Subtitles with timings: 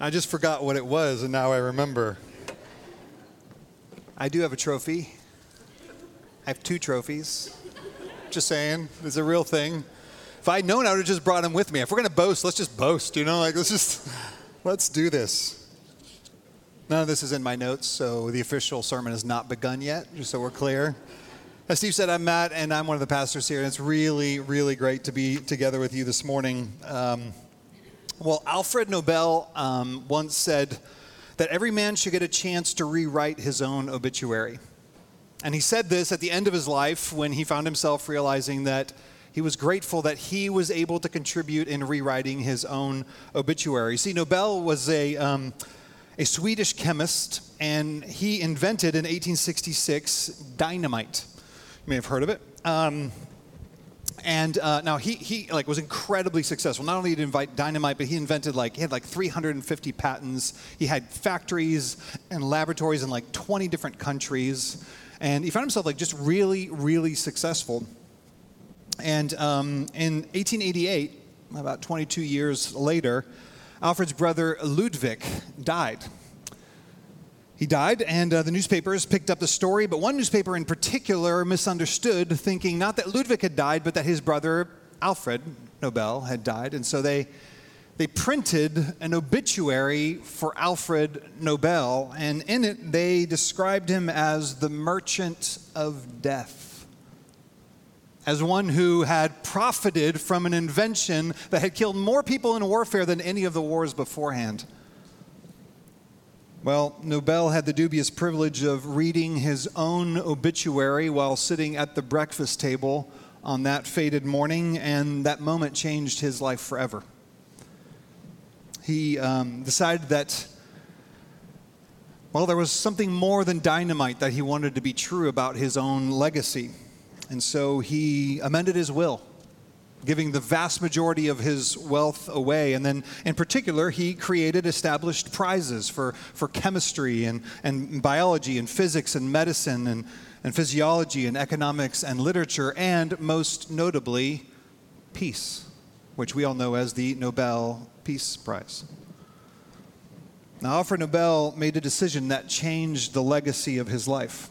[0.00, 2.18] I just forgot what it was, and now I remember.
[4.18, 5.14] I do have a trophy.
[6.46, 7.56] I have two trophies.
[8.30, 9.84] Just saying, it's a real thing.
[10.40, 11.80] If I'd known, I would have just brought them with me.
[11.80, 13.38] If we're to boast, let's just boast, you know?
[13.38, 14.08] Like, let's just,
[14.64, 15.64] let's do this.
[16.88, 20.08] None of this is in my notes, so the official sermon has not begun yet,
[20.16, 20.96] just so we're clear.
[21.68, 24.40] As Steve said, I'm Matt, and I'm one of the pastors here, and it's really,
[24.40, 26.72] really great to be together with you this morning.
[26.84, 27.32] Um,
[28.18, 30.78] well, Alfred Nobel um, once said
[31.36, 34.58] that every man should get a chance to rewrite his own obituary.
[35.42, 38.64] And he said this at the end of his life when he found himself realizing
[38.64, 38.92] that
[39.32, 43.96] he was grateful that he was able to contribute in rewriting his own obituary.
[43.96, 45.16] See, Nobel was a.
[45.16, 45.52] Um,
[46.18, 51.24] a Swedish chemist, and he invented in 1866 dynamite.
[51.36, 52.40] You may have heard of it.
[52.64, 53.10] Um,
[54.24, 56.84] and uh, now he, he like was incredibly successful.
[56.84, 60.60] Not only did he invent dynamite, but he invented like he had like 350 patents.
[60.78, 61.98] He had factories
[62.30, 64.82] and laboratories in like 20 different countries,
[65.20, 67.86] and he found himself like just really, really successful.
[68.98, 71.20] And um, in 1888,
[71.56, 73.26] about 22 years later,
[73.82, 75.22] Alfred's brother Ludwig
[75.62, 76.02] died.
[77.56, 81.44] He died, and uh, the newspapers picked up the story, but one newspaper in particular
[81.44, 84.68] misunderstood, thinking not that Ludwig had died, but that his brother
[85.00, 85.40] Alfred
[85.80, 86.74] Nobel had died.
[86.74, 87.28] And so they,
[87.96, 94.68] they printed an obituary for Alfred Nobel, and in it they described him as the
[94.68, 96.72] merchant of death
[98.26, 103.04] as one who had profited from an invention that had killed more people in warfare
[103.04, 104.64] than any of the wars beforehand.
[106.64, 112.00] Well, Nobel had the dubious privilege of reading his own obituary while sitting at the
[112.00, 113.12] breakfast table
[113.42, 117.02] on that fated morning, and that moment changed his life forever.
[118.82, 120.46] He um, decided that,
[122.32, 125.76] well, there was something more than dynamite that he wanted to be true about his
[125.76, 126.70] own legacy.
[127.28, 129.20] And so he amended his will,
[130.04, 132.74] giving the vast majority of his wealth away.
[132.74, 138.68] And then, in particular, he created established prizes for, for chemistry and, and biology and
[138.68, 140.04] physics and medicine and,
[140.42, 144.46] and physiology and economics and literature, and most notably,
[145.12, 145.66] peace,
[146.16, 148.84] which we all know as the Nobel Peace Prize.
[150.60, 154.48] Now, Alfred Nobel made a decision that changed the legacy of his life.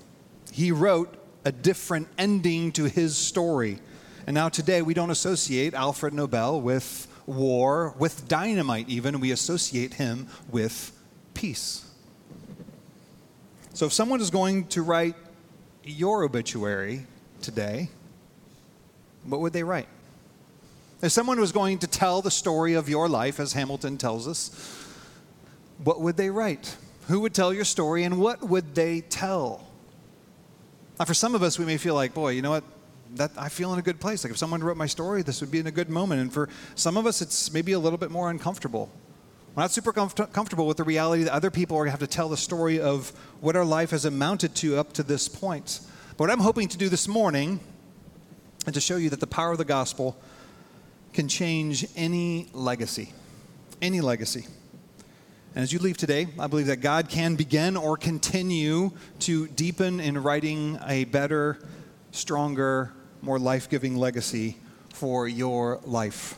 [0.51, 1.15] He wrote
[1.45, 3.79] a different ending to his story.
[4.25, 9.19] And now today we don't associate Alfred Nobel with war, with dynamite even.
[9.19, 10.97] We associate him with
[11.33, 11.89] peace.
[13.73, 15.15] So if someone is going to write
[15.83, 17.05] your obituary
[17.41, 17.89] today,
[19.25, 19.87] what would they write?
[21.01, 24.51] If someone was going to tell the story of your life, as Hamilton tells us,
[25.83, 26.77] what would they write?
[27.07, 29.67] Who would tell your story and what would they tell?
[30.97, 32.63] Now, for some of us, we may feel like, boy, you know what?
[33.15, 34.23] That I feel in a good place.
[34.23, 36.21] Like if someone wrote my story, this would be in a good moment.
[36.21, 38.91] And for some of us, it's maybe a little bit more uncomfortable.
[39.55, 41.99] We're not super comf- comfortable with the reality that other people are going to have
[41.99, 43.09] to tell the story of
[43.39, 45.81] what our life has amounted to up to this point.
[46.17, 47.59] But what I'm hoping to do this morning
[48.65, 50.17] is to show you that the power of the gospel
[51.13, 53.13] can change any legacy.
[53.79, 54.47] Any legacy.
[55.53, 59.99] And as you leave today, I believe that God can begin or continue to deepen
[59.99, 61.59] in writing a better,
[62.11, 62.91] stronger,
[63.23, 64.57] more life giving legacy
[64.89, 66.37] for your life.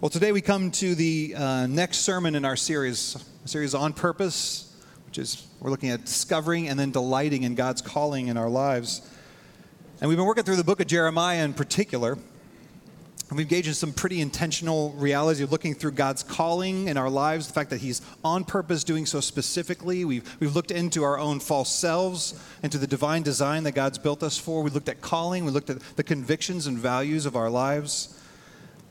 [0.00, 4.74] Well, today we come to the uh, next sermon in our series, series on purpose,
[5.04, 9.06] which is we're looking at discovering and then delighting in God's calling in our lives.
[10.00, 12.16] And we've been working through the book of Jeremiah in particular.
[13.30, 17.08] And we've engaged in some pretty intentional reality of looking through God's calling in our
[17.08, 20.04] lives, the fact that He's on purpose doing so specifically.
[20.04, 24.24] We've, we've looked into our own false selves, into the divine design that God's built
[24.24, 24.64] us for.
[24.64, 28.20] We looked at calling, we looked at the convictions and values of our lives.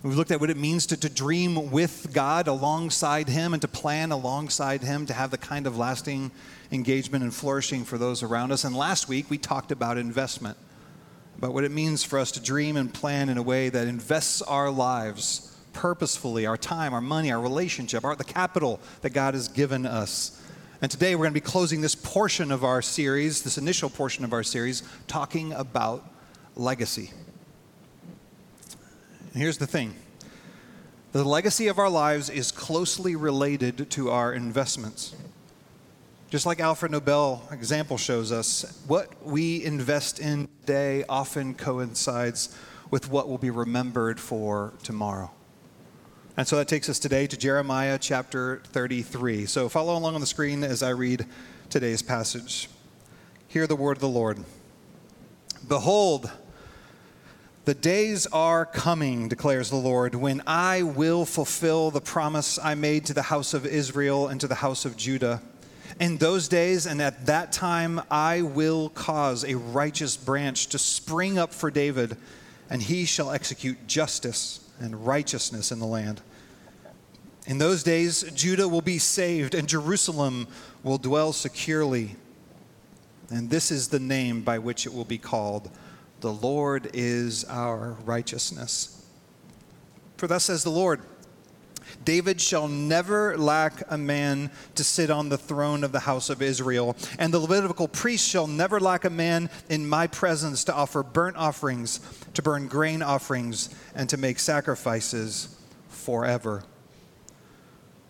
[0.04, 3.68] We've looked at what it means to, to dream with God alongside Him and to
[3.68, 6.32] plan alongside Him to have the kind of lasting
[6.72, 8.64] engagement and flourishing for those around us.
[8.64, 10.58] And last week we talked about investment
[11.40, 14.42] about what it means for us to dream and plan in a way that invests
[14.42, 19.48] our lives purposefully, our time, our money, our relationship, our, the capital that God has
[19.48, 20.38] given us.
[20.82, 24.26] And today we're going to be closing this portion of our series, this initial portion
[24.26, 26.06] of our series, talking about
[26.58, 27.12] legacy.
[29.34, 29.96] And here's the thing
[31.14, 35.16] the legacy of our lives is closely related to our investments.
[36.30, 42.56] Just like Alfred Nobel example shows us, what we invest in today often coincides
[42.92, 45.32] with what will be remembered for tomorrow.
[46.38, 49.48] And so that takes us today to Jeremiah chapter 33.
[49.48, 51.26] So follow along on the screen as I read
[51.72, 52.70] today's passage.
[53.48, 54.38] Hear the word of the Lord.
[55.68, 56.30] Behold,
[57.66, 63.06] the days are coming, declares the Lord, when I will fulfill the promise I made
[63.08, 65.42] to the house of Israel and to the house of Judah.
[66.00, 71.38] In those days and at that time, I will cause a righteous branch to spring
[71.38, 72.16] up for David,
[72.70, 76.22] and he shall execute justice and righteousness in the land.
[77.48, 80.48] In those days, Judah will be saved, and Jerusalem
[80.84, 82.16] will dwell securely.
[83.30, 85.70] And this is the name by which it will be called
[86.22, 89.06] the Lord is our righteousness.
[90.18, 91.02] For thus says the Lord
[92.06, 96.42] David shall never lack a man to sit on the throne of the house of
[96.42, 101.04] Israel, and the Levitical priest shall never lack a man in my presence to offer
[101.04, 102.00] burnt offerings,
[102.34, 105.58] to burn grain offerings, and to make sacrifices
[105.90, 106.64] forever.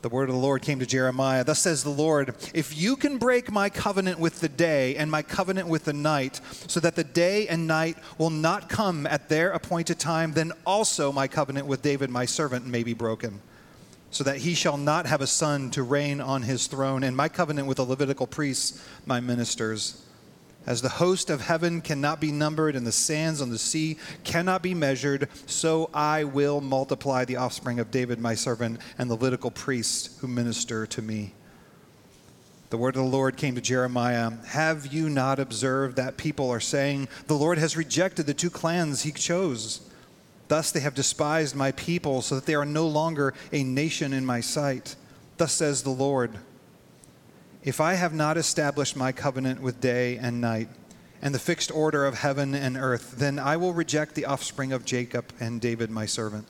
[0.01, 1.43] The word of the Lord came to Jeremiah.
[1.43, 5.21] Thus says the Lord, if you can break my covenant with the day and my
[5.21, 9.51] covenant with the night, so that the day and night will not come at their
[9.51, 13.41] appointed time, then also my covenant with David, my servant, may be broken,
[14.11, 17.29] so that he shall not have a son to reign on his throne, and my
[17.29, 20.03] covenant with the Levitical priests, my ministers.
[20.65, 24.61] As the host of heaven cannot be numbered and the sands on the sea cannot
[24.61, 29.51] be measured, so I will multiply the offspring of David my servant and the Levitical
[29.51, 31.33] priests who minister to me.
[32.69, 36.59] The word of the Lord came to Jeremiah Have you not observed that people are
[36.59, 39.88] saying, The Lord has rejected the two clans he chose?
[40.49, 44.25] Thus they have despised my people, so that they are no longer a nation in
[44.25, 44.95] my sight.
[45.37, 46.37] Thus says the Lord.
[47.63, 50.67] If I have not established my covenant with day and night,
[51.21, 54.85] and the fixed order of heaven and earth, then I will reject the offspring of
[54.85, 56.47] Jacob and David my servant.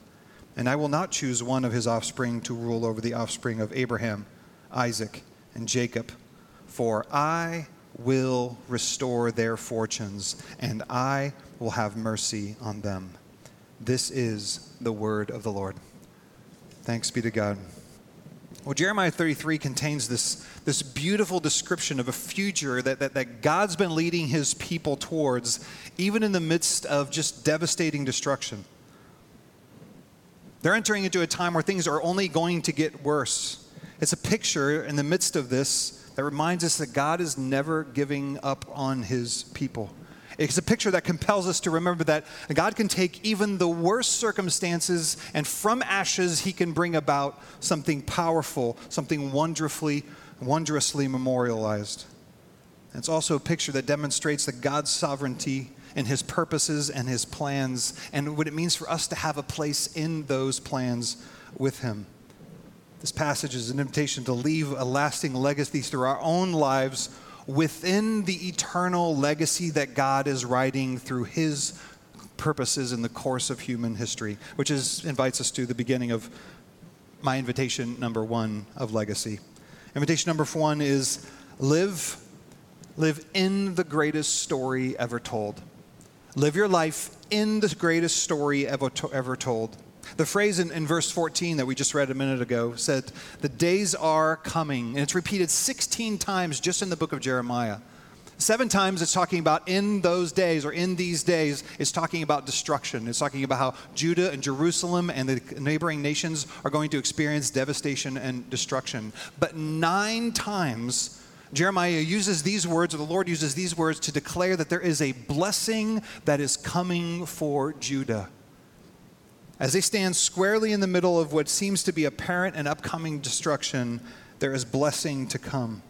[0.55, 3.73] And I will not choose one of his offspring to rule over the offspring of
[3.73, 4.25] Abraham,
[4.71, 5.23] Isaac,
[5.55, 6.11] and Jacob.
[6.67, 7.67] For I
[7.97, 13.15] will restore their fortunes, and I will have mercy on them.
[13.81, 15.75] This is the word of the Lord.
[16.83, 17.57] Thanks be to God.
[18.65, 23.75] Well, Jeremiah 33 contains this, this beautiful description of a future that, that, that God's
[23.75, 25.65] been leading his people towards,
[25.97, 28.65] even in the midst of just devastating destruction.
[30.61, 33.65] They're entering into a time where things are only going to get worse.
[34.01, 37.85] It's a picture in the midst of this that reminds us that God is never
[37.85, 39.89] giving up on his people.
[40.39, 44.13] It's a picture that compels us to remember that God can take even the worst
[44.13, 50.06] circumstances and from ashes he can bring about something powerful, something wonderfully,
[50.41, 52.06] wondrously memorialized.
[52.94, 58.00] It's also a picture that demonstrates that God's sovereignty and his purposes and his plans
[58.13, 61.18] and what it means for us to have a place in those plans
[61.57, 62.06] with him.
[63.01, 67.09] This passage is an invitation to leave a lasting legacy through our own lives
[67.49, 71.81] within the eternal legacy that God is writing through his
[72.37, 76.29] purposes in the course of human history, which is, invites us to the beginning of
[77.23, 79.39] my invitation number one of legacy.
[79.95, 81.25] Invitation number one is
[81.57, 82.17] live,
[82.97, 85.59] live in the greatest story ever told.
[86.35, 89.75] Live your life in the greatest story ever, ever told.
[90.19, 93.48] The phrase in, in, verse 14 that we just read a minute ago said, The
[93.48, 94.89] days are coming.
[94.89, 97.78] And it's repeated 16 times just in the book of Jeremiah.
[98.38, 102.45] Seven times it's talking about in those days or in these days, it's talking about
[102.45, 103.07] destruction.
[103.07, 107.49] It's talking about how Judah and Jerusalem and the neighboring nations are going to experience
[107.49, 109.14] devastation and destruction.
[109.40, 111.23] But nine times,
[111.54, 115.02] Jeremiah uses these words, or the Lord uses these words to declare that there is
[115.02, 118.28] a blessing that is coming for Judah.
[119.59, 123.19] As they stand squarely in the middle of what seems to be apparent and upcoming
[123.19, 123.99] destruction,
[124.39, 125.81] there is blessing to come.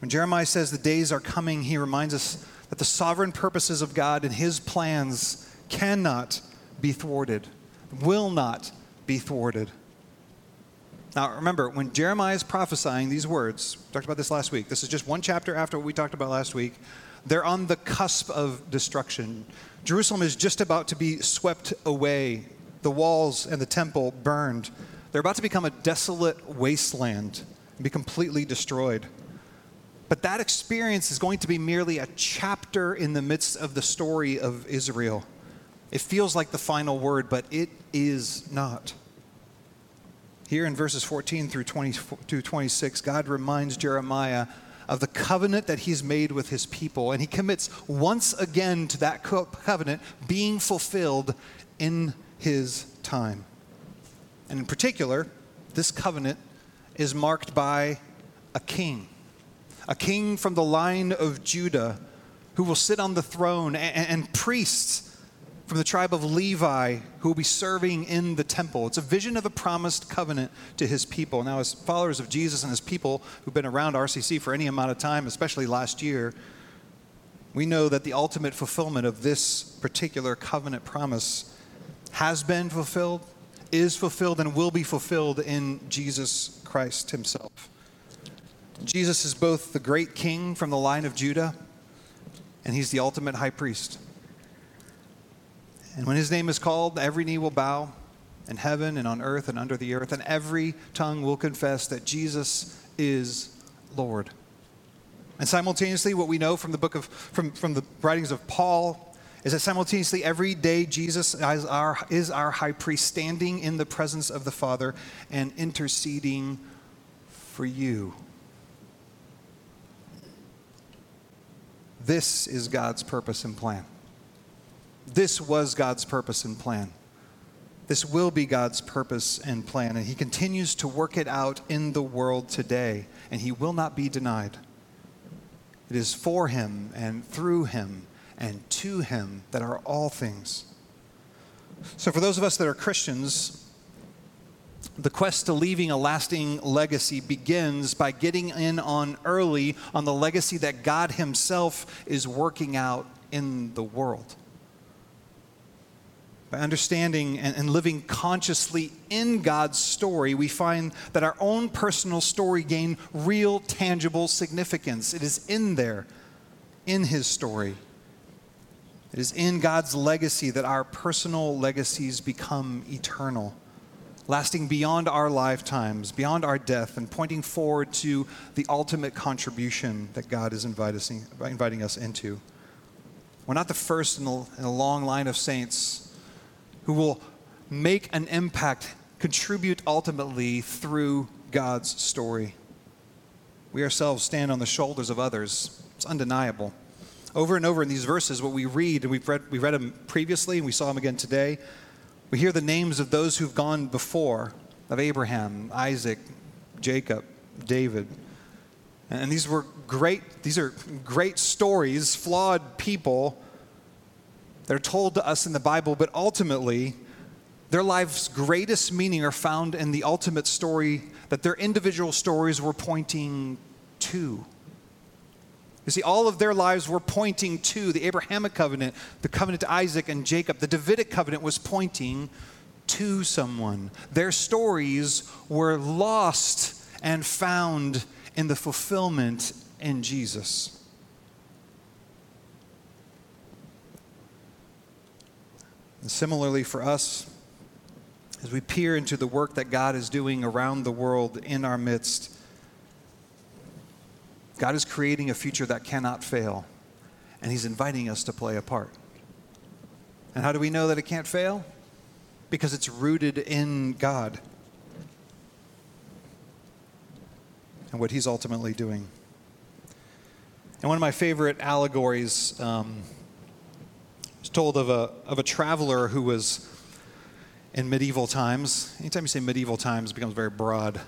[0.00, 3.94] When Jeremiah says the days are coming, he reminds us that the sovereign purposes of
[3.94, 6.40] God and his plans cannot
[6.80, 7.46] be thwarted,
[8.02, 8.72] will not
[9.06, 9.70] be thwarted.
[11.14, 14.68] Now, remember, when Jeremiah is prophesying these words, talked about this last week.
[14.68, 16.74] This is just one chapter after what we talked about last week.
[17.26, 19.44] They're on the cusp of destruction.
[19.84, 22.44] Jerusalem is just about to be swept away
[22.82, 24.70] the walls and the temple burned.
[25.12, 27.42] They're about to become a desolate wasteland
[27.76, 29.06] and be completely destroyed.
[30.08, 33.82] But that experience is going to be merely a chapter in the midst of the
[33.82, 35.24] story of Israel.
[35.90, 38.92] It feels like the final word, but it is not.
[40.48, 41.92] Here in verses 14 through 20,
[42.42, 44.48] 26, God reminds Jeremiah
[44.88, 48.98] of the covenant that he's made with his people, and he commits once again to
[48.98, 51.36] that covenant being fulfilled
[51.78, 53.44] in his time.
[54.48, 55.28] And in particular,
[55.74, 56.38] this covenant
[56.96, 57.98] is marked by
[58.54, 59.08] a king,
[59.88, 62.00] a king from the line of Judah
[62.54, 65.16] who will sit on the throne, and, and priests
[65.66, 68.88] from the tribe of Levi who will be serving in the temple.
[68.88, 71.44] It's a vision of a promised covenant to his people.
[71.44, 74.90] Now, as followers of Jesus and his people who've been around RCC for any amount
[74.90, 76.34] of time, especially last year,
[77.54, 81.56] we know that the ultimate fulfillment of this particular covenant promise
[82.12, 83.24] has been fulfilled,
[83.72, 87.68] is fulfilled, and will be fulfilled in Jesus Christ himself.
[88.84, 91.54] Jesus is both the great king from the line of Judah,
[92.64, 93.98] and he's the ultimate high priest.
[95.96, 97.92] And when his name is called, every knee will bow
[98.48, 102.04] in heaven and on earth and under the earth, and every tongue will confess that
[102.04, 103.56] Jesus is
[103.96, 104.30] Lord.
[105.38, 109.09] And simultaneously, what we know from the book of from, from the writings of Paul
[109.44, 113.86] is that simultaneously every day Jesus is our, is our high priest standing in the
[113.86, 114.94] presence of the Father
[115.30, 116.58] and interceding
[117.28, 118.14] for you.
[122.04, 123.84] This is God's purpose and plan.
[125.06, 126.92] This was God's purpose and plan.
[127.86, 131.92] This will be God's purpose and plan, and He continues to work it out in
[131.92, 134.56] the world today, and He will not be denied.
[135.90, 138.06] It is for Him and through Him
[138.40, 140.64] and to Him that are all things.
[141.96, 143.70] So, for those of us that are Christians,
[144.98, 150.12] the quest to leaving a lasting legacy begins by getting in on early on the
[150.12, 154.34] legacy that God Himself is working out in the world
[156.50, 162.64] by understanding and, living consciously in God's story, we find that our own personal story
[162.64, 165.14] gain real, tangible significance.
[165.14, 166.06] It is in there,
[166.86, 167.76] in His story.
[169.12, 173.54] It is in God's legacy that our personal legacies become eternal,
[174.28, 180.28] lasting beyond our lifetimes, beyond our death, and pointing forward to the ultimate contribution that
[180.28, 182.40] God is inviting, us into.
[183.46, 186.16] We're not the first in a, in a long line of saints
[186.84, 187.20] who will
[187.68, 192.54] make an impact, contribute ultimately through God's story.
[193.72, 195.82] We ourselves stand on the shoulders of others.
[195.96, 196.72] It's undeniable.
[197.34, 199.92] Over and over in these verses, what we read, and we've read, we read them
[200.06, 201.58] previously and we saw them again today,
[202.30, 204.52] we hear the names of those who've gone before
[204.88, 206.18] of Abraham, Isaac,
[206.80, 207.24] Jacob,
[207.64, 208.08] David.
[209.10, 210.72] And these were great, these are
[211.04, 213.40] great stories, flawed people
[214.66, 216.94] that are told to us in the Bible, but ultimately,
[217.70, 222.72] their life's greatest meaning are found in the ultimate story that their individual stories were
[222.72, 223.58] pointing
[224.00, 224.44] to.
[225.90, 229.72] You see, all of their lives were pointing to the Abrahamic covenant, the covenant to
[229.72, 230.58] Isaac and Jacob.
[230.58, 232.30] The Davidic covenant was pointing
[232.86, 233.90] to someone.
[234.12, 238.04] Their stories were lost and found
[238.36, 240.80] in the fulfillment in Jesus.
[246.02, 247.28] And similarly, for us,
[248.44, 251.76] as we peer into the work that God is doing around the world in our
[251.76, 252.36] midst,
[254.60, 256.66] God is creating a future that cannot fail,
[257.40, 258.90] and He's inviting us to play a part.
[260.34, 261.64] And how do we know that it can't fail?
[262.50, 264.38] Because it's rooted in God
[267.90, 269.08] and what He's ultimately doing.
[270.82, 272.60] And one of my favorite allegories.
[272.60, 273.02] Um,
[274.40, 276.68] was told of a, of a traveler who was
[277.72, 278.94] in medieval times.
[279.00, 281.00] Anytime you say medieval times, it becomes very broad.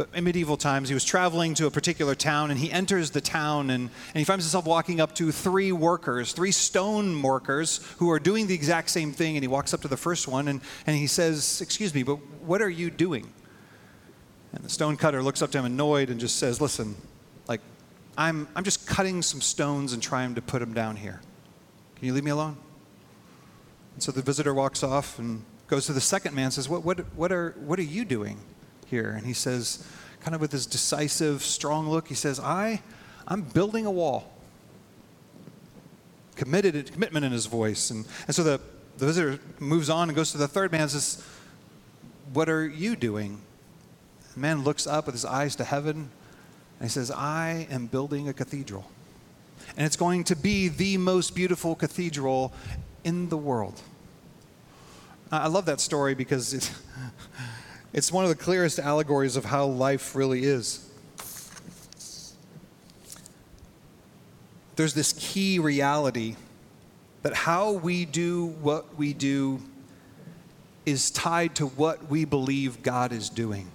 [0.00, 3.20] But in medieval times, he was traveling to a particular town and he enters the
[3.20, 8.10] town and, and he finds himself walking up to three workers, three stone workers who
[8.10, 9.36] are doing the exact same thing.
[9.36, 12.14] And he walks up to the first one and, and he says, Excuse me, but
[12.40, 13.30] what are you doing?
[14.54, 16.96] And the stone cutter looks up to him annoyed and just says, Listen,
[17.46, 17.60] like,
[18.16, 21.20] I'm, I'm just cutting some stones and trying to put them down here.
[21.96, 22.56] Can you leave me alone?
[23.92, 26.86] And so the visitor walks off and goes to the second man and says, what,
[26.86, 28.38] what, what, are, what are you doing
[28.90, 29.10] here?
[29.10, 29.86] And he says,
[30.20, 32.82] kind of with this decisive, strong look, he says, I,
[33.26, 34.32] I'm building a wall.
[36.36, 37.90] Committed, commitment in his voice.
[37.90, 38.60] And, and so the,
[38.98, 41.24] the visitor moves on and goes to the third man and says,
[42.32, 43.40] What are you doing?
[44.34, 46.10] The man looks up with his eyes to heaven
[46.78, 48.90] and he says, I am building a cathedral.
[49.76, 52.52] And it's going to be the most beautiful cathedral
[53.04, 53.80] in the world.
[55.30, 56.72] I love that story because it,
[57.92, 60.86] it's one of the clearest allegories of how life really is.
[64.76, 66.36] There's this key reality
[67.22, 69.60] that how we do what we do
[70.86, 73.70] is tied to what we believe God is doing.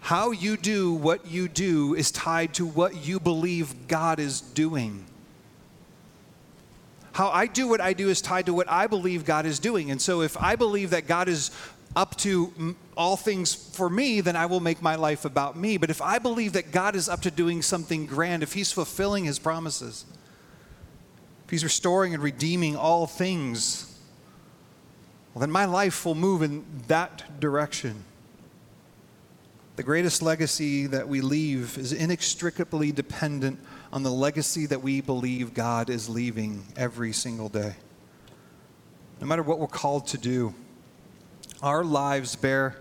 [0.00, 5.04] How you do what you do is tied to what you believe God is doing.
[7.12, 9.90] How I do what I do is tied to what I believe God is doing.
[9.90, 11.50] And so if I believe that God is
[11.96, 15.76] up to all things for me, then I will make my life about me.
[15.76, 19.24] But if I believe that God is up to doing something grand, if He's fulfilling
[19.24, 20.04] His promises,
[21.44, 23.98] if He's restoring and redeeming all things,
[25.34, 28.04] well, then my life will move in that direction.
[29.76, 33.60] The greatest legacy that we leave is inextricably dependent
[33.92, 37.76] on the legacy that we believe God is leaving every single day.
[39.20, 40.52] No matter what we're called to do,
[41.62, 42.76] our lives bear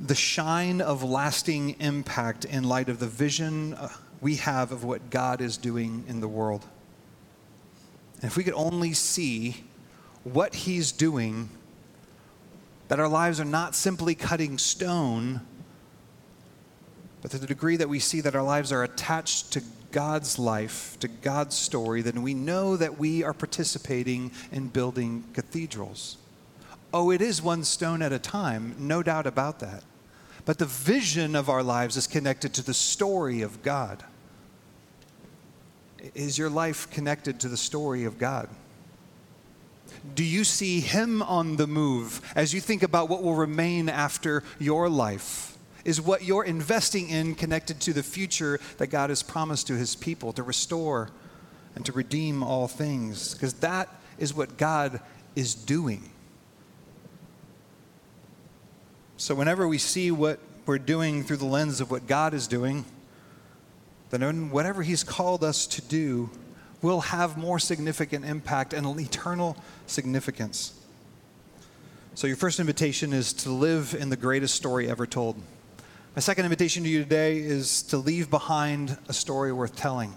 [0.00, 3.88] the shine of lasting impact in light of the vision uh,
[4.20, 6.64] we have of what God is doing in the world.
[8.16, 9.64] And if we could only see
[10.24, 11.48] what He's doing,
[12.88, 15.40] that our lives are not simply cutting stone,
[17.22, 20.98] but to the degree that we see that our lives are attached to God's life,
[21.00, 26.18] to God's story, then we know that we are participating in building cathedrals.
[26.92, 29.84] Oh, it is one stone at a time, no doubt about that.
[30.44, 34.02] But the vision of our lives is connected to the story of God.
[36.14, 38.48] Is your life connected to the story of God?
[40.14, 44.42] Do you see Him on the move as you think about what will remain after
[44.58, 45.58] your life?
[45.84, 49.96] Is what you're investing in connected to the future that God has promised to His
[49.96, 51.10] people to restore
[51.74, 53.34] and to redeem all things?
[53.34, 55.00] Because that is what God
[55.34, 56.10] is doing.
[59.20, 62.84] So, whenever we see what we're doing through the lens of what God is doing,
[64.10, 66.30] then whatever He's called us to do
[66.82, 69.56] will have more significant impact and an eternal
[69.88, 70.72] significance.
[72.14, 75.34] So, your first invitation is to live in the greatest story ever told.
[76.14, 80.16] My second invitation to you today is to leave behind a story worth telling.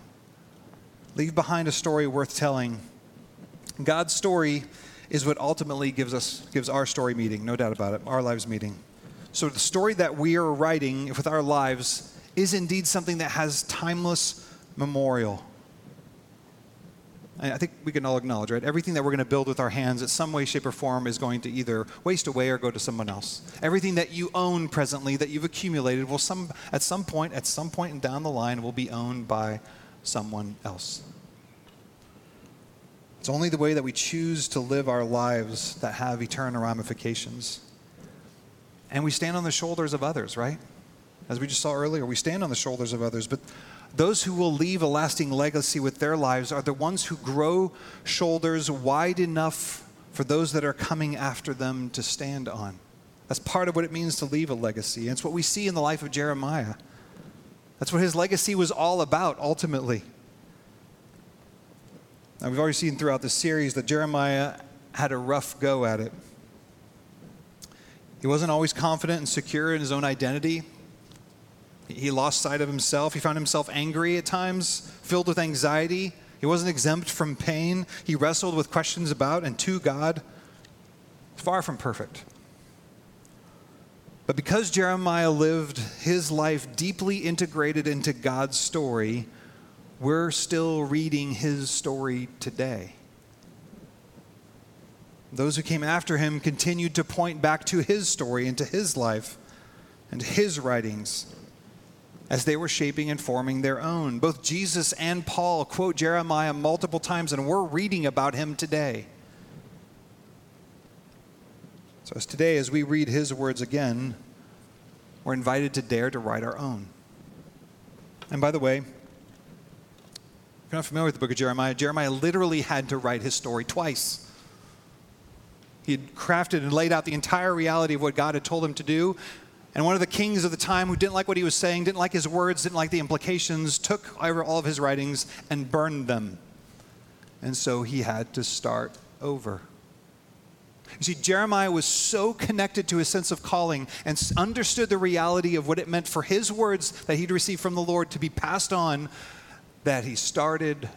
[1.15, 2.79] Leave behind a story worth telling.
[3.83, 4.63] God's story
[5.09, 8.47] is what ultimately gives us gives our story meaning, no doubt about it, our lives
[8.47, 8.77] meaning.
[9.33, 13.63] So the story that we are writing with our lives is indeed something that has
[13.63, 15.43] timeless memorial.
[17.39, 18.63] I think we can all acknowledge, right?
[18.63, 21.07] Everything that we're going to build with our hands, in some way, shape, or form,
[21.07, 23.41] is going to either waste away or go to someone else.
[23.63, 27.71] Everything that you own presently, that you've accumulated, will some at some point, at some
[27.71, 29.59] point down the line, will be owned by
[30.03, 31.01] someone else.
[33.19, 37.61] It's only the way that we choose to live our lives that have eternal ramifications
[38.91, 40.57] and we stand on the shoulders of others, right?
[41.29, 43.39] As we just saw earlier, we stand on the shoulders of others, but
[43.95, 47.71] those who will leave a lasting legacy with their lives are the ones who grow
[48.03, 52.79] shoulders wide enough for those that are coming after them to stand on.
[53.27, 55.01] That's part of what it means to leave a legacy.
[55.03, 56.75] And it's what we see in the life of Jeremiah.
[57.79, 60.03] That's what his legacy was all about, ultimately.
[62.41, 64.55] Now, we've already seen throughout the series that Jeremiah
[64.93, 66.11] had a rough go at it.
[68.21, 70.63] He wasn't always confident and secure in his own identity.
[71.87, 73.13] He lost sight of himself.
[73.15, 76.13] He found himself angry at times, filled with anxiety.
[76.39, 77.85] He wasn't exempt from pain.
[78.03, 80.21] He wrestled with questions about and to God.
[81.35, 82.23] Far from perfect.
[84.27, 89.27] But because Jeremiah lived his life deeply integrated into God's story,
[89.99, 92.93] we're still reading his story today.
[95.33, 98.97] Those who came after him continued to point back to his story and to his
[98.97, 99.37] life
[100.11, 101.33] and his writings
[102.29, 104.19] as they were shaping and forming their own.
[104.19, 109.05] Both Jesus and Paul quote Jeremiah multiple times, and we're reading about him today.
[112.05, 114.15] So, as today, as we read his words again,
[115.23, 116.87] we're invited to dare to write our own.
[118.29, 118.85] And by the way, if
[120.71, 123.65] you're not familiar with the book of Jeremiah, Jeremiah literally had to write his story
[123.65, 124.30] twice.
[125.91, 128.73] He had crafted and laid out the entire reality of what God had told him
[128.75, 129.17] to do.
[129.75, 131.83] And one of the kings of the time who didn't like what he was saying,
[131.83, 135.69] didn't like his words, didn't like the implications, took over all of his writings and
[135.69, 136.37] burned them.
[137.41, 139.59] And so he had to start over.
[140.91, 145.57] You see, Jeremiah was so connected to his sense of calling and understood the reality
[145.57, 148.29] of what it meant for his words that he'd received from the Lord to be
[148.29, 149.09] passed on
[149.83, 150.87] that he started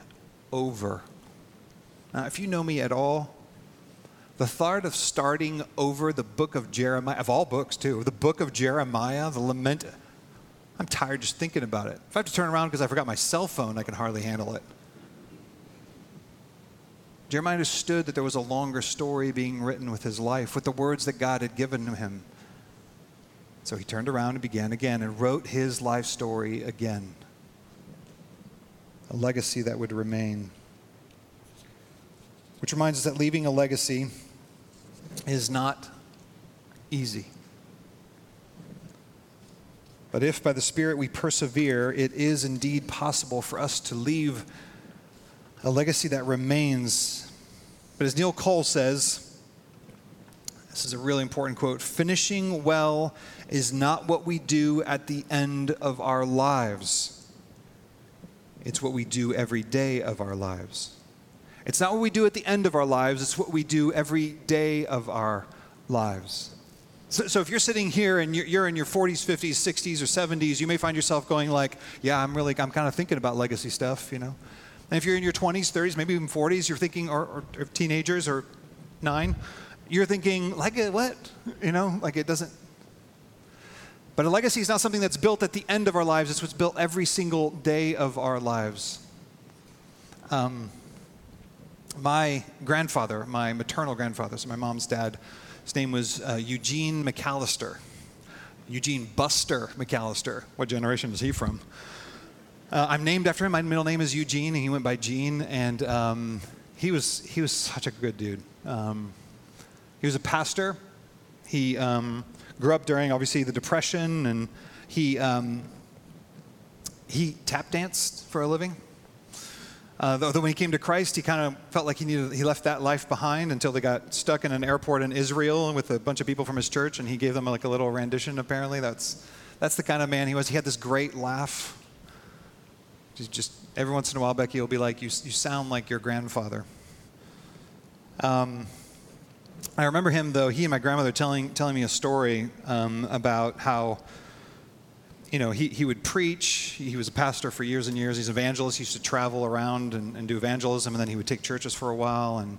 [0.52, 1.02] over.
[2.12, 3.34] Now, if you know me at all,
[4.36, 8.40] the thought of starting over the book of Jeremiah, of all books too, the book
[8.40, 9.84] of Jeremiah, the lament,
[10.78, 12.00] I'm tired just thinking about it.
[12.10, 14.22] If I have to turn around because I forgot my cell phone, I can hardly
[14.22, 14.62] handle it.
[17.28, 20.72] Jeremiah understood that there was a longer story being written with his life, with the
[20.72, 22.24] words that God had given him.
[23.62, 27.14] So he turned around and began again and wrote his life story again.
[29.10, 30.50] A legacy that would remain.
[32.60, 34.08] Which reminds us that leaving a legacy
[35.26, 35.88] is not
[36.90, 37.26] easy.
[40.10, 44.44] But if by the Spirit we persevere, it is indeed possible for us to leave
[45.64, 47.32] a legacy that remains.
[47.98, 49.40] But as Neil Cole says,
[50.70, 53.14] this is a really important quote finishing well
[53.48, 57.28] is not what we do at the end of our lives,
[58.64, 60.96] it's what we do every day of our lives.
[61.66, 63.92] It's not what we do at the end of our lives, it's what we do
[63.92, 65.46] every day of our
[65.88, 66.54] lives.
[67.08, 70.06] So, so if you're sitting here and you're, you're, in your 40s, 50s, 60s, or
[70.06, 73.36] 70s, you may find yourself going like, yeah, I'm really, I'm kind of thinking about
[73.36, 74.34] legacy stuff, you know.
[74.90, 77.64] And if you're in your 20s, 30s, maybe even 40s, you're thinking, or, or, or
[77.66, 78.44] teenagers, or
[79.00, 79.36] nine,
[79.88, 81.16] you're thinking, like what?
[81.62, 82.50] You know, like it doesn't.
[84.16, 86.30] But a legacy is not something that's built at the end of our lives.
[86.30, 89.04] It's what's built every single day of our lives.
[90.30, 90.70] Um,
[91.96, 95.18] my grandfather, my maternal grandfather, so my mom's dad,
[95.64, 97.78] his name was uh, Eugene McAllister.
[98.68, 100.44] Eugene Buster McAllister.
[100.56, 101.60] What generation is he from?
[102.72, 103.52] Uh, I'm named after him.
[103.52, 105.42] My middle name is Eugene, and he went by Gene.
[105.42, 106.40] And um,
[106.76, 108.42] he was he was such a good dude.
[108.64, 109.12] Um,
[110.00, 110.76] he was a pastor.
[111.46, 112.24] He um,
[112.58, 114.48] grew up during obviously the Depression, and
[114.88, 115.62] he um,
[117.06, 118.76] he tap danced for a living.
[120.00, 122.42] Uh, though, when he came to Christ, he kind of felt like he needed, he
[122.42, 126.00] left that life behind until they got stuck in an airport in Israel with a
[126.00, 128.38] bunch of people from his church, and he gave them like a little rendition.
[128.40, 129.24] Apparently, that's
[129.60, 130.48] that's the kind of man he was.
[130.48, 131.80] He had this great laugh.
[133.14, 136.00] Just every once in a while, Becky will be like, "You, you sound like your
[136.00, 136.64] grandfather."
[138.18, 138.66] Um,
[139.78, 140.48] I remember him though.
[140.48, 143.98] He and my grandmother telling telling me a story um, about how
[145.34, 146.76] you know, he, he would preach.
[146.78, 148.18] He was a pastor for years and years.
[148.18, 148.78] He's an evangelist.
[148.78, 151.74] He used to travel around and, and do evangelism, and then he would take churches
[151.74, 152.38] for a while.
[152.38, 152.58] And,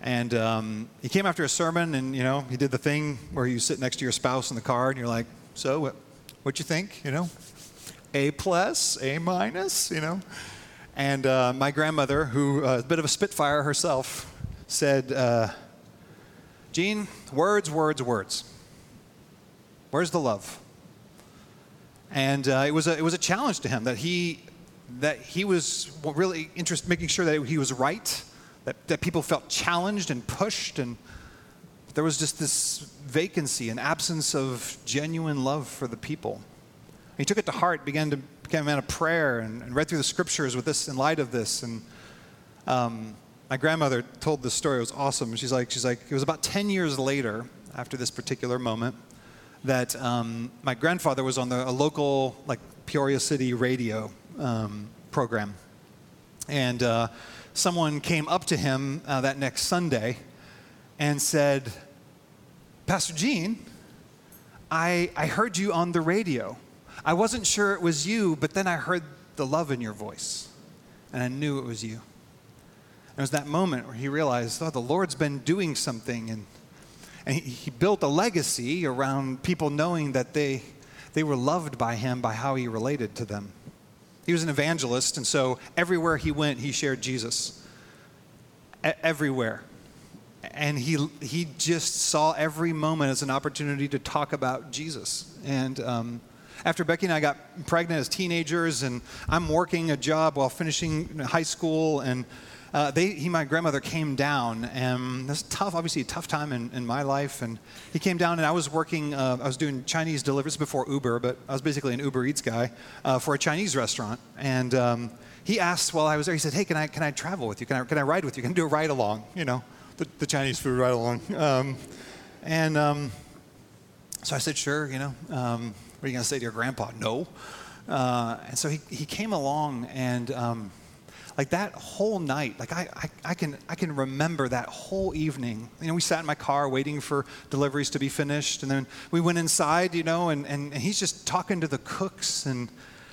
[0.00, 3.46] and um, he came after a sermon, and, you know, he did the thing where
[3.46, 5.94] you sit next to your spouse in the car, and you're like, so what,
[6.42, 7.30] what you think, you know?
[8.12, 10.18] A plus, A minus, you know?
[10.96, 14.34] And uh, my grandmother, who uh, a bit of a spitfire herself,
[14.66, 15.50] said, uh,
[16.72, 18.42] Gene, words, words, words.
[19.92, 20.58] Where's the love?
[22.10, 24.40] And uh, it, was a, it was a challenge to him that he,
[25.00, 28.22] that he was really interested making sure that he was right,
[28.64, 30.96] that, that people felt challenged and pushed, and
[31.94, 36.40] there was just this vacancy, an absence of genuine love for the people.
[37.16, 39.88] He took it to heart, began to become a man of prayer, and, and read
[39.88, 41.62] through the scriptures with this in light of this.
[41.62, 41.82] And
[42.66, 43.16] um,
[43.50, 45.34] my grandmother told this story; it was awesome.
[45.36, 48.94] She's like, she's like, it was about 10 years later after this particular moment
[49.64, 55.54] that um, my grandfather was on the, a local, like Peoria City radio um, program.
[56.48, 57.08] And uh,
[57.54, 60.16] someone came up to him uh, that next Sunday
[60.98, 61.72] and said,
[62.86, 63.58] Pastor Gene,
[64.70, 66.56] I, I heard you on the radio.
[67.04, 69.02] I wasn't sure it was you, but then I heard
[69.36, 70.48] the love in your voice,
[71.12, 71.94] and I knew it was you.
[71.94, 76.46] And it was that moment where he realized, oh, the Lord's been doing something, and
[77.28, 80.62] and he, he built a legacy around people knowing that they,
[81.12, 83.52] they were loved by him by how he related to them.
[84.26, 87.64] He was an evangelist, and so everywhere he went, he shared Jesus.
[88.82, 89.62] everywhere.
[90.52, 95.38] And he, he just saw every moment as an opportunity to talk about Jesus.
[95.44, 96.20] And um,
[96.64, 97.36] after Becky and I got
[97.66, 102.24] pregnant as teenagers, and I'm working a job while finishing high school, and
[102.74, 106.70] uh, they, he, my grandmother came down, and this tough, obviously a tough time in,
[106.72, 107.40] in my life.
[107.42, 107.58] And
[107.92, 111.18] he came down, and I was working, uh, I was doing Chinese deliveries before Uber,
[111.20, 112.70] but I was basically an Uber Eats guy
[113.04, 114.20] uh, for a Chinese restaurant.
[114.36, 115.10] And um,
[115.44, 117.60] he asked while I was there, he said, "Hey, can I can I travel with
[117.60, 117.66] you?
[117.66, 118.42] Can I can I ride with you?
[118.42, 119.24] Can I do a ride along?
[119.34, 119.62] You know,
[119.96, 121.76] the, the Chinese food ride along." Um,
[122.42, 123.10] and um,
[124.22, 126.52] so I said, "Sure." You know, um, what are you going to say to your
[126.52, 126.90] grandpa?
[126.98, 127.26] No.
[127.88, 130.70] Uh, and so he, he came along and um,
[131.38, 135.70] like that whole night, like I, I, I, can, I can remember that whole evening.
[135.80, 138.88] You know, we sat in my car waiting for deliveries to be finished, and then
[139.12, 142.44] we went inside, you know, and, and, and he's just talking to the cooks.
[142.44, 142.68] And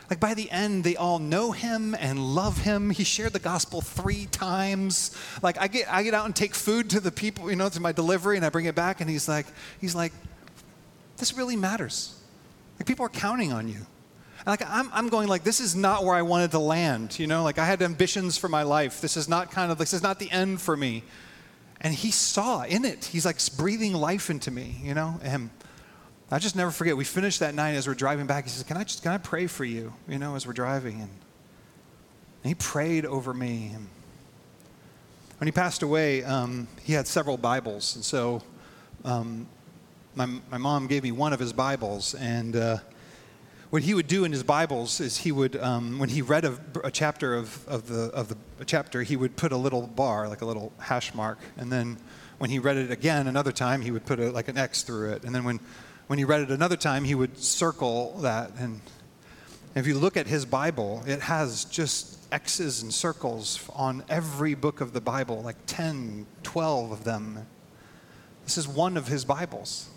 [0.10, 2.90] like by the end, they all know him and love him.
[2.90, 5.16] He shared the gospel three times.
[5.44, 7.80] Like I get, I get out and take food to the people, you know, to
[7.80, 9.46] my delivery, and I bring it back, and he's like,
[9.80, 10.14] he's like,
[11.18, 12.20] this really matters.
[12.80, 13.86] Like people are counting on you.
[14.46, 17.44] Like I'm, I'm going like this is not where I wanted to land, you know.
[17.44, 19.02] Like I had ambitions for my life.
[19.02, 21.04] This is not kind of this is not the end for me.
[21.82, 23.06] And he saw in it.
[23.06, 25.20] He's like breathing life into me, you know.
[25.24, 25.50] And
[26.32, 26.96] I just never forget.
[26.96, 28.46] We finished that night as we're driving back.
[28.46, 31.02] He says, "Can I just can I pray for you?" You know, as we're driving,
[31.02, 31.10] and, and
[32.44, 33.72] he prayed over me.
[33.74, 33.88] And
[35.38, 38.42] when he passed away, um, he had several Bibles, and so
[39.04, 39.48] um,
[40.16, 42.78] my my mom gave me one of his Bibles, and uh,
[43.70, 46.58] what he would do in his Bibles is he would, um, when he read a,
[46.84, 50.42] a, chapter of, of, the, of the chapter, he would put a little bar, like
[50.42, 51.98] a little hash mark, and then
[52.38, 55.14] when he read it again another time, he would put a, like an X through
[55.14, 55.60] it, and then when
[56.08, 58.52] when he read it another time, he would circle that.
[58.60, 58.82] And
[59.74, 64.82] if you look at his Bible, it has just X's and circles on every book
[64.82, 67.48] of the Bible, like 10, 12 of them.
[68.44, 69.90] This is one of his Bibles.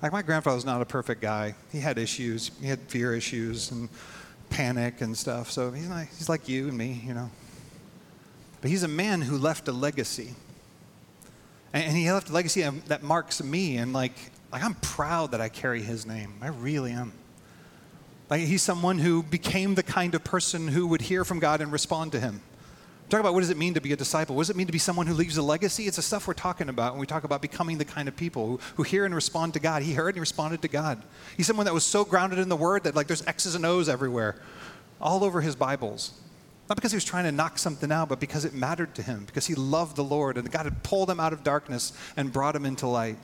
[0.00, 1.54] Like, my grandfather was not a perfect guy.
[1.72, 3.88] He had issues, he had fear issues and
[4.50, 5.50] panic and stuff.
[5.50, 7.30] So he's, not, he's like you and me, you know.
[8.60, 10.34] But he's a man who left a legacy.
[11.72, 13.76] And he left a legacy that marks me.
[13.76, 14.14] And like,
[14.52, 16.34] like, I'm proud that I carry his name.
[16.40, 17.12] I really am.
[18.30, 21.72] Like, he's someone who became the kind of person who would hear from God and
[21.72, 22.42] respond to him.
[23.08, 24.36] Talk about what does it mean to be a disciple?
[24.36, 25.86] What does it mean to be someone who leaves a legacy?
[25.86, 28.46] It's the stuff we're talking about when we talk about becoming the kind of people
[28.46, 29.82] who, who hear and respond to God.
[29.82, 31.02] He heard and responded to God.
[31.36, 33.88] He's someone that was so grounded in the Word that like there's X's and O's
[33.88, 34.36] everywhere,
[35.00, 36.12] all over his Bibles.
[36.68, 39.24] Not because he was trying to knock something out, but because it mattered to him,
[39.24, 42.54] because he loved the Lord and God had pulled him out of darkness and brought
[42.54, 43.16] him into light.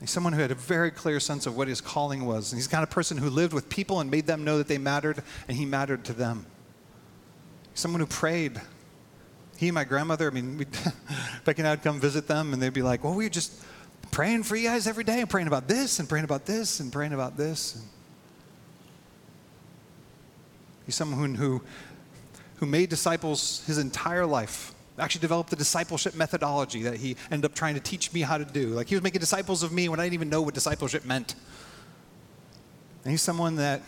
[0.00, 2.52] He's someone who had a very clear sense of what his calling was.
[2.52, 4.66] And he's the kind of person who lived with people and made them know that
[4.66, 6.44] they mattered, and he mattered to them.
[7.74, 8.60] Someone who prayed.
[9.56, 10.66] He and my grandmother, I mean,
[11.44, 13.64] Becky and I would come visit them, and they'd be like, well, we were just
[14.10, 16.92] praying for you guys every day, and praying about this, and praying about this, and
[16.92, 17.76] praying about this.
[17.76, 17.84] And
[20.86, 21.62] he's someone who,
[22.56, 27.54] who made disciples his entire life actually developed the discipleship methodology that he ended up
[27.54, 28.68] trying to teach me how to do.
[28.68, 31.34] Like he was making disciples of me when I didn't even know what discipleship meant.
[33.04, 33.80] And he's someone that,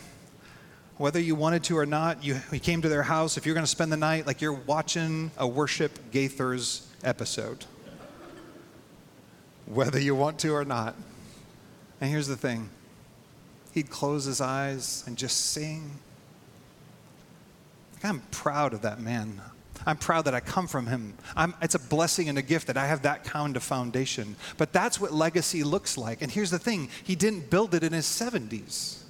[0.96, 3.37] whether you wanted to or not, you, you came to their house.
[3.37, 7.64] If you're going to spend the night, like you're watching a worship Gaithers episode,
[9.66, 10.94] whether you want to or not.
[12.00, 12.70] And here's the thing
[13.72, 15.90] he'd close his eyes and just sing.
[18.04, 19.40] I'm proud of that man.
[19.87, 21.14] I'm proud that I come from him.
[21.35, 24.37] I'm, it's a blessing and a gift that I have that kind of foundation.
[24.57, 26.22] But that's what legacy looks like.
[26.22, 29.03] And here's the thing he didn't build it in his 70s.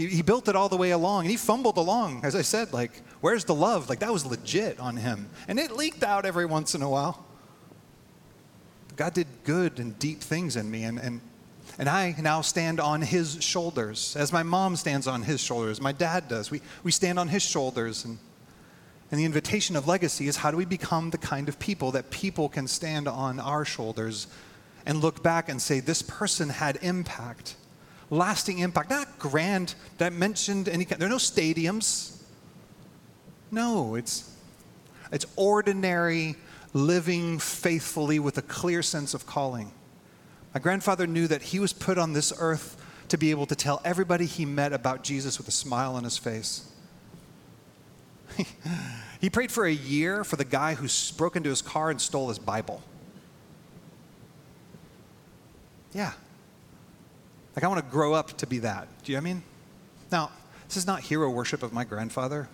[0.00, 2.22] He, he built it all the way along, and he fumbled along.
[2.24, 3.90] As I said, like, where's the love?
[3.90, 5.28] Like, that was legit on him.
[5.46, 7.22] And it leaked out every once in a while.
[8.96, 11.20] God did good and deep things in me, and, and,
[11.78, 15.92] and I now stand on his shoulders, as my mom stands on his shoulders, my
[15.92, 16.50] dad does.
[16.50, 18.06] We, we stand on his shoulders.
[18.06, 18.16] And,
[19.10, 22.08] and the invitation of legacy is how do we become the kind of people that
[22.08, 24.28] people can stand on our shoulders
[24.86, 27.56] and look back and say, this person had impact,
[28.10, 32.20] lasting impact, not grand, that mentioned any kind, there are no stadiums.
[33.50, 34.30] No, it's,
[35.12, 36.36] it's ordinary
[36.72, 39.72] living faithfully with a clear sense of calling.
[40.54, 42.76] My grandfather knew that he was put on this earth
[43.08, 46.16] to be able to tell everybody he met about Jesus with a smile on his
[46.16, 46.70] face.
[49.20, 52.28] he prayed for a year for the guy who broke into his car and stole
[52.28, 52.82] his Bible.
[55.92, 56.12] Yeah.
[57.56, 58.88] Like, I want to grow up to be that.
[59.02, 59.42] Do you know what I mean?
[60.12, 60.30] Now,
[60.68, 62.48] this is not hero worship of my grandfather.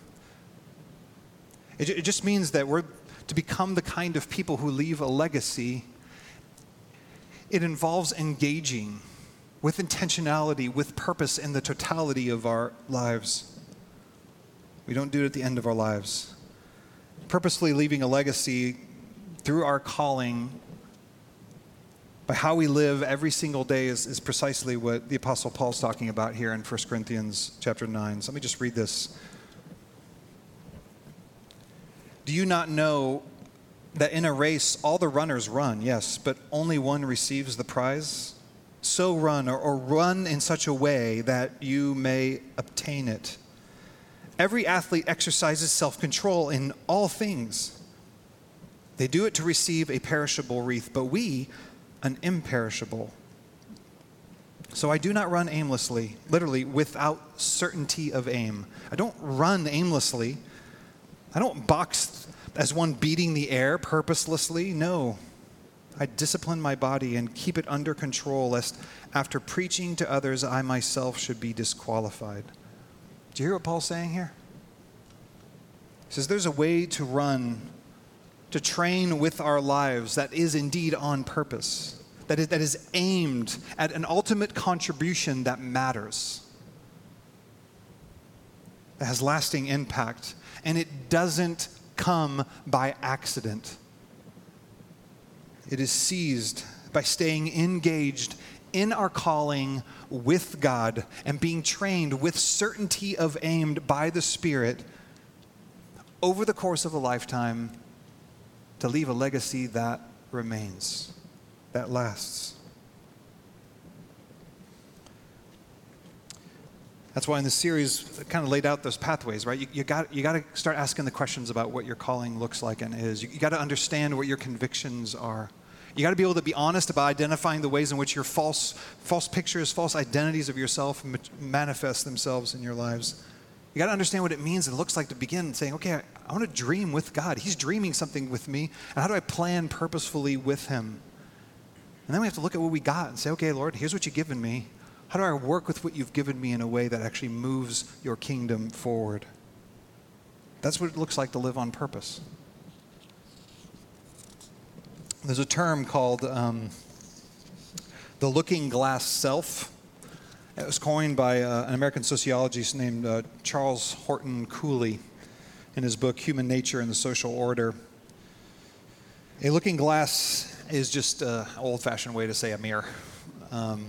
[1.79, 2.85] It, it just means that we're
[3.27, 5.85] to become the kind of people who leave a legacy.
[7.51, 9.01] It involves engaging
[9.63, 13.59] with intentionality, with purpose in the totality of our lives.
[14.87, 16.35] We don't do it at the end of our lives.
[17.29, 18.77] Purposefully leaving a legacy
[19.43, 20.61] through our calling
[22.27, 26.09] by how we live every single day is, is precisely what the Apostle Paul's talking
[26.09, 28.21] about here in 1 Corinthians chapter 9.
[28.21, 29.17] So let me just read this.
[32.25, 33.23] Do you not know
[33.95, 38.35] that in a race all the runners run, yes, but only one receives the prize?
[38.83, 43.37] So run, or, or run in such a way that you may obtain it.
[44.39, 47.81] Every athlete exercises self control in all things.
[48.97, 51.49] They do it to receive a perishable wreath, but we
[52.03, 53.13] an imperishable.
[54.73, 58.67] So I do not run aimlessly, literally without certainty of aim.
[58.91, 60.39] I don't run aimlessly.
[61.35, 64.73] I don't box as one beating the air purposelessly.
[64.73, 65.19] No.
[65.99, 68.79] I discipline my body and keep it under control, lest
[69.15, 72.45] after preaching to others, I myself should be disqualified.
[73.33, 74.33] Do you hear what Paul's saying here?
[76.09, 77.61] He says there's a way to run,
[78.51, 83.57] to train with our lives that is indeed on purpose, that is, that is aimed
[83.79, 86.43] at an ultimate contribution that matters,
[88.99, 93.77] that has lasting impact, and it doesn't come by accident.
[95.69, 98.37] It is seized by staying engaged
[98.73, 104.85] in our calling with God and being trained with certainty of aimed by the Spirit
[106.23, 107.71] over the course of a lifetime
[108.81, 111.13] to leave a legacy that remains,
[111.73, 112.55] that lasts.
[117.17, 119.59] That's why in this series, I kind of laid out those pathways, right?
[119.59, 122.63] You, you got you got to start asking the questions about what your calling looks
[122.63, 123.23] like and is.
[123.23, 125.49] You, you got to understand what your convictions are.
[125.95, 128.23] You got to be able to be honest about identifying the ways in which your
[128.23, 131.03] false false pictures, false identities of yourself
[131.41, 133.25] manifest themselves in your lives.
[133.77, 136.03] You got to understand what it means and looks like to begin saying, okay, I,
[136.27, 137.39] I want to dream with God.
[137.39, 141.03] He's dreaming something with me, and how do I plan purposefully with Him?
[142.07, 143.93] And then we have to look at what we got and say, okay, Lord, here's
[143.93, 144.69] what you've given me.
[145.09, 147.85] How do I work with what you've given me in a way that actually moves
[148.03, 149.27] your kingdom forward?
[150.63, 152.23] That's what it looks like to live on purpose.
[155.23, 156.71] There's a term called um,
[158.21, 159.71] the looking glass self.
[160.59, 164.99] It was coined by uh, an American sociologist named uh, Charles Horton Cooley
[165.77, 167.75] in his book Human Nature and the Social Order.
[169.45, 172.87] A looking glass is just an old fashioned way to say a mirror.
[173.51, 173.87] Um,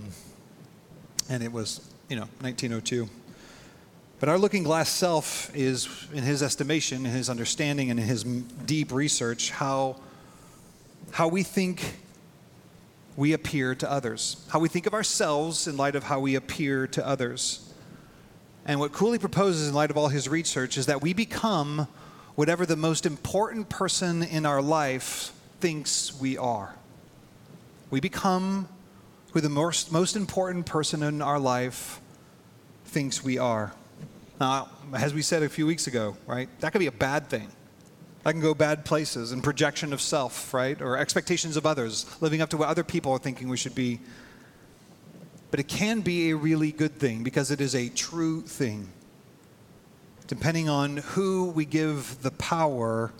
[1.30, 3.08] and it was, you know, 1902.
[4.20, 8.24] But our looking glass self is, in his estimation, in his understanding, and in his
[8.24, 9.96] deep research, how,
[11.12, 11.96] how we think
[13.18, 16.86] we appear to others, how we think of ourselves in light of how we appear
[16.86, 17.68] to others.
[18.64, 21.88] And what Cooley proposes in light of all his research is that we become
[22.36, 26.76] whatever the most important person in our life thinks we are.
[27.90, 28.68] We become
[29.32, 32.00] who the most, most important person in our life
[32.84, 33.72] thinks we are.
[34.40, 37.48] Now, as we said a few weeks ago, right, that could be a bad thing.
[38.24, 42.40] That can go bad places and projection of self, right, or expectations of others, living
[42.40, 44.00] up to what other people are thinking we should be.
[45.50, 48.88] But it can be a really good thing because it is a true thing,
[50.26, 53.12] depending on who we give the power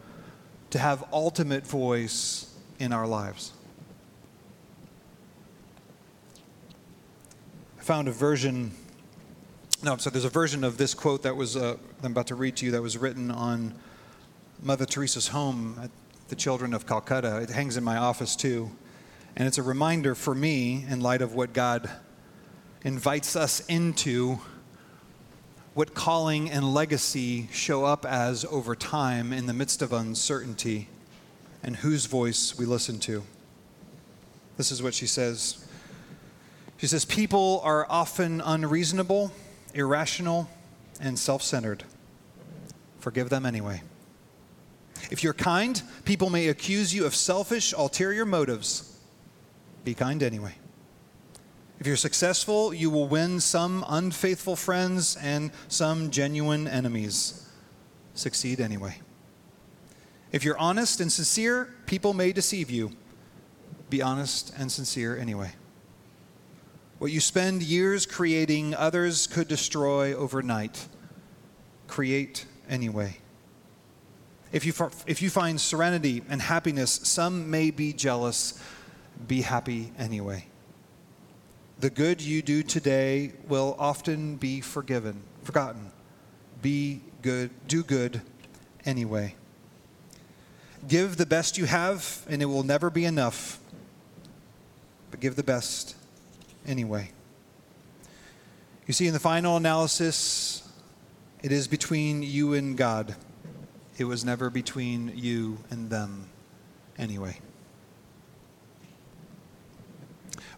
[0.70, 3.52] to have ultimate voice in our lives.
[7.78, 8.72] I found a version.
[9.82, 10.12] No, I'm sorry.
[10.12, 12.72] There's a version of this quote that was uh, I'm about to read to you
[12.72, 13.74] that was written on
[14.61, 15.90] Mother Teresa's home at
[16.29, 17.38] the Children of Calcutta.
[17.38, 18.71] It hangs in my office too,
[19.37, 21.88] and it's a reminder for me in light of what God
[22.83, 24.40] invites us into.
[25.75, 30.88] What calling and legacy show up as over time in the midst of uncertainty,
[31.62, 33.23] and whose voice we listen to.
[34.57, 35.64] This is what she says.
[36.79, 39.31] She says, People are often unreasonable,
[39.73, 40.49] irrational,
[41.01, 41.85] and self centered.
[42.99, 43.83] Forgive them anyway.
[45.11, 48.99] If you're kind, people may accuse you of selfish, ulterior motives.
[49.85, 50.55] Be kind anyway.
[51.81, 57.49] If you're successful, you will win some unfaithful friends and some genuine enemies.
[58.14, 58.97] Succeed anyway.
[60.33, 62.90] If you're honest and sincere, people may deceive you.
[63.88, 65.53] Be honest and sincere anyway.
[66.99, 70.88] What you spend years creating, others could destroy overnight.
[71.87, 73.18] Create anyway.
[74.50, 74.72] If you,
[75.06, 78.62] if you find serenity and happiness, some may be jealous.
[79.26, 80.46] Be happy anyway.
[81.80, 85.90] The good you do today will often be forgiven, forgotten.
[86.62, 88.22] Be good, do good
[88.84, 89.34] anyway.
[90.87, 93.61] Give the best you have, and it will never be enough.
[95.11, 95.94] But give the best
[96.66, 97.11] anyway.
[98.87, 100.66] You see, in the final analysis,
[101.42, 103.14] it is between you and God.
[103.98, 106.28] It was never between you and them
[106.96, 107.38] anyway.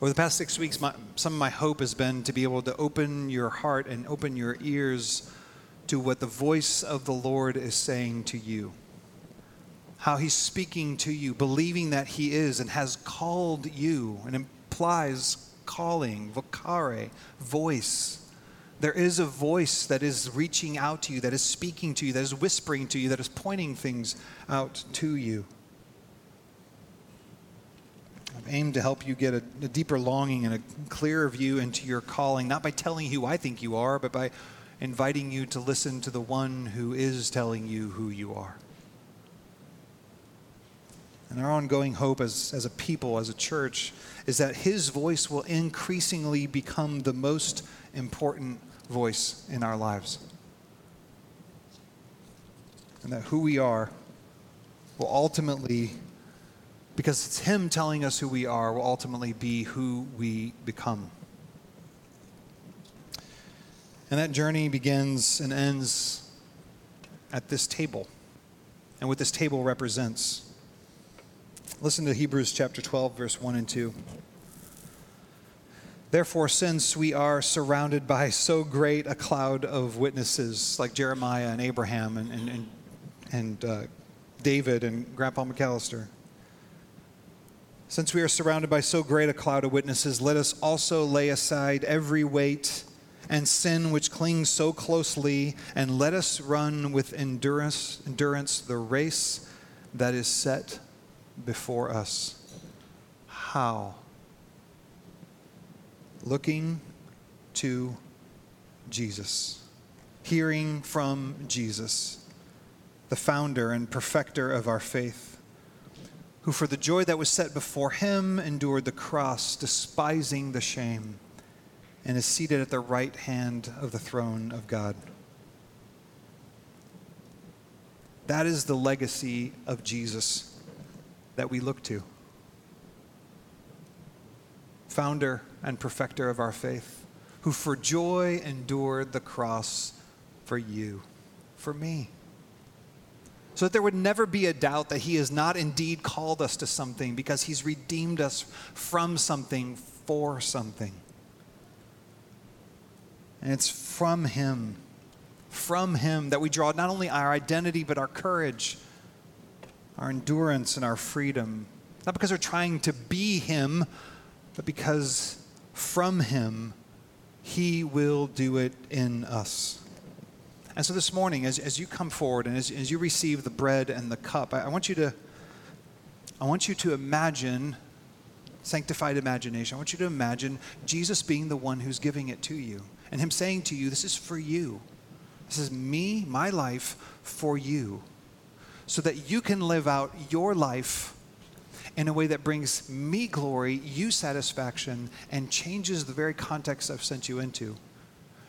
[0.01, 2.63] Over the past six weeks, my, some of my hope has been to be able
[2.63, 5.31] to open your heart and open your ears
[5.87, 8.73] to what the voice of the Lord is saying to you.
[9.99, 15.51] How he's speaking to you, believing that he is and has called you and implies
[15.67, 18.20] calling, vocare, voice.
[18.81, 22.15] There is a voice that is reaching out to you, that is speaking to you,
[22.15, 24.17] that is whispering to you, that is pointing things
[24.49, 25.45] out to you.
[28.39, 31.87] I've aimed to help you get a, a deeper longing and a clearer view into
[31.87, 34.31] your calling, not by telling you who I think you are, but by
[34.81, 38.57] inviting you to listen to the one who is telling you who you are.
[41.29, 43.93] And our ongoing hope as, as a people, as a church,
[44.27, 47.63] is that his voice will increasingly become the most
[47.95, 48.59] important
[48.91, 50.19] voice in our lives.
[53.03, 53.91] And that who we are
[54.99, 55.93] will ultimately,
[56.97, 61.11] because it's him telling us who we are, will ultimately be who we become.
[64.11, 66.29] And that journey begins and ends
[67.33, 68.09] at this table
[69.01, 70.51] and what this table represents.
[71.81, 73.95] Listen to Hebrews chapter 12, verse 1 and 2.
[76.11, 81.61] Therefore, since we are surrounded by so great a cloud of witnesses, like Jeremiah and
[81.61, 82.69] Abraham and, and, and,
[83.31, 83.83] and uh,
[84.43, 86.09] David and Grandpa McAllister,
[87.87, 91.29] since we are surrounded by so great a cloud of witnesses, let us also lay
[91.29, 92.83] aside every weight
[93.29, 99.49] and sin which clings so closely, and let us run with endurance, endurance the race
[99.95, 100.81] that is set
[101.47, 102.37] before us.
[103.29, 103.95] How?
[106.23, 106.81] Looking
[107.55, 107.97] to
[108.91, 109.63] Jesus,
[110.23, 112.25] hearing from Jesus,
[113.09, 115.39] the founder and perfecter of our faith,
[116.43, 121.19] who for the joy that was set before him endured the cross, despising the shame
[122.05, 124.97] and is seated at the right hand of the throne of God.
[128.27, 130.57] That is the legacy of Jesus
[131.37, 132.03] that we look to.
[134.89, 137.05] Founder and perfecter of our faith,
[137.43, 139.93] who for joy endured the cross
[140.45, 141.03] for you,
[141.57, 142.11] for me.
[143.55, 146.57] So that there would never be a doubt that He has not indeed called us
[146.59, 148.43] to something because He's redeemed us
[148.75, 150.93] from something for something.
[153.43, 154.77] And it's from Him,
[155.49, 158.79] from Him that we draw not only our identity, but our courage,
[159.99, 161.67] our endurance, and our freedom.
[162.07, 163.85] Not because we're trying to be Him,
[164.55, 165.40] but because
[165.81, 166.75] from Him,
[167.43, 169.83] He will do it in us.
[170.77, 173.51] And so this morning, as, as you come forward and as, as you receive the
[173.51, 175.15] bread and the cup, I, I want you to
[176.41, 177.77] I want you to imagine
[178.63, 179.75] sanctified imagination.
[179.75, 183.21] I want you to imagine Jesus being the one who's giving it to you and
[183.21, 184.81] Him saying to you, This is for you.
[185.49, 188.03] This is me, my life, for you.
[188.87, 191.15] So that you can live out your life
[191.97, 197.03] in a way that brings me glory, you satisfaction, and changes the very context I've
[197.03, 197.77] sent you into.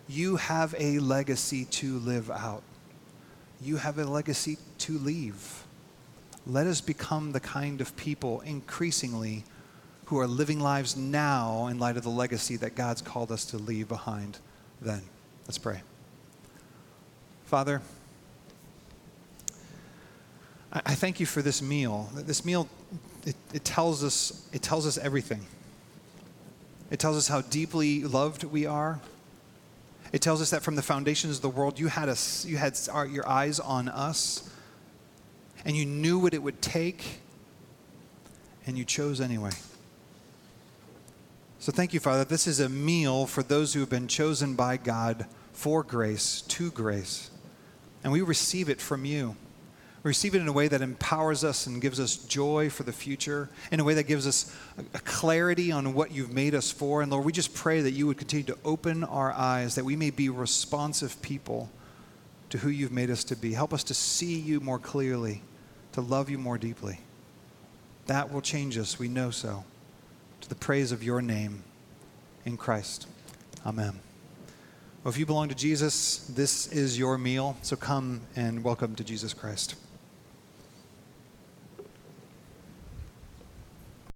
[0.08, 2.64] You have a legacy to live out.
[3.62, 5.64] You have a legacy to leave.
[6.48, 9.44] Let us become the kind of people increasingly
[10.06, 13.58] who are living lives now in light of the legacy that God's called us to
[13.58, 14.40] leave behind
[14.82, 15.02] then.
[15.46, 15.82] Let's pray.
[17.46, 17.82] Father,
[20.74, 22.10] I, thank you for this meal.
[22.14, 22.70] This meal,
[23.26, 25.46] it, it, tells us, it tells us everything.
[26.90, 29.00] It tells us how deeply loved we are.
[30.14, 32.78] It tells us that from the foundations of the world, you had, us, you had
[32.92, 34.50] our, your eyes on us,
[35.66, 37.22] and you knew what it would take,
[38.66, 39.52] and you chose anyway.
[41.60, 42.24] So thank you, Father.
[42.24, 46.72] This is a meal for those who have been chosen by God for grace, to
[46.72, 47.30] grace.
[48.04, 49.36] And we receive it from you.
[50.04, 53.50] Receive it in a way that empowers us and gives us joy for the future,
[53.72, 54.56] in a way that gives us
[54.96, 57.04] a clarity on what you've made us for.
[57.04, 59.96] And Lord, we just pray that you would continue to open our eyes, that we
[59.96, 61.70] may be responsive people
[62.50, 63.54] to who you've made us to be.
[63.54, 65.44] Help us to see you more clearly,
[65.92, 67.00] to love you more deeply.
[68.08, 68.98] That will change us.
[68.98, 69.66] We know so
[70.42, 71.64] to the praise of your name
[72.44, 73.06] in Christ.
[73.68, 74.00] Amen.
[75.04, 79.04] Well, if you belong to Jesus, this is your meal, so come and welcome to
[79.04, 79.76] Jesus Christ.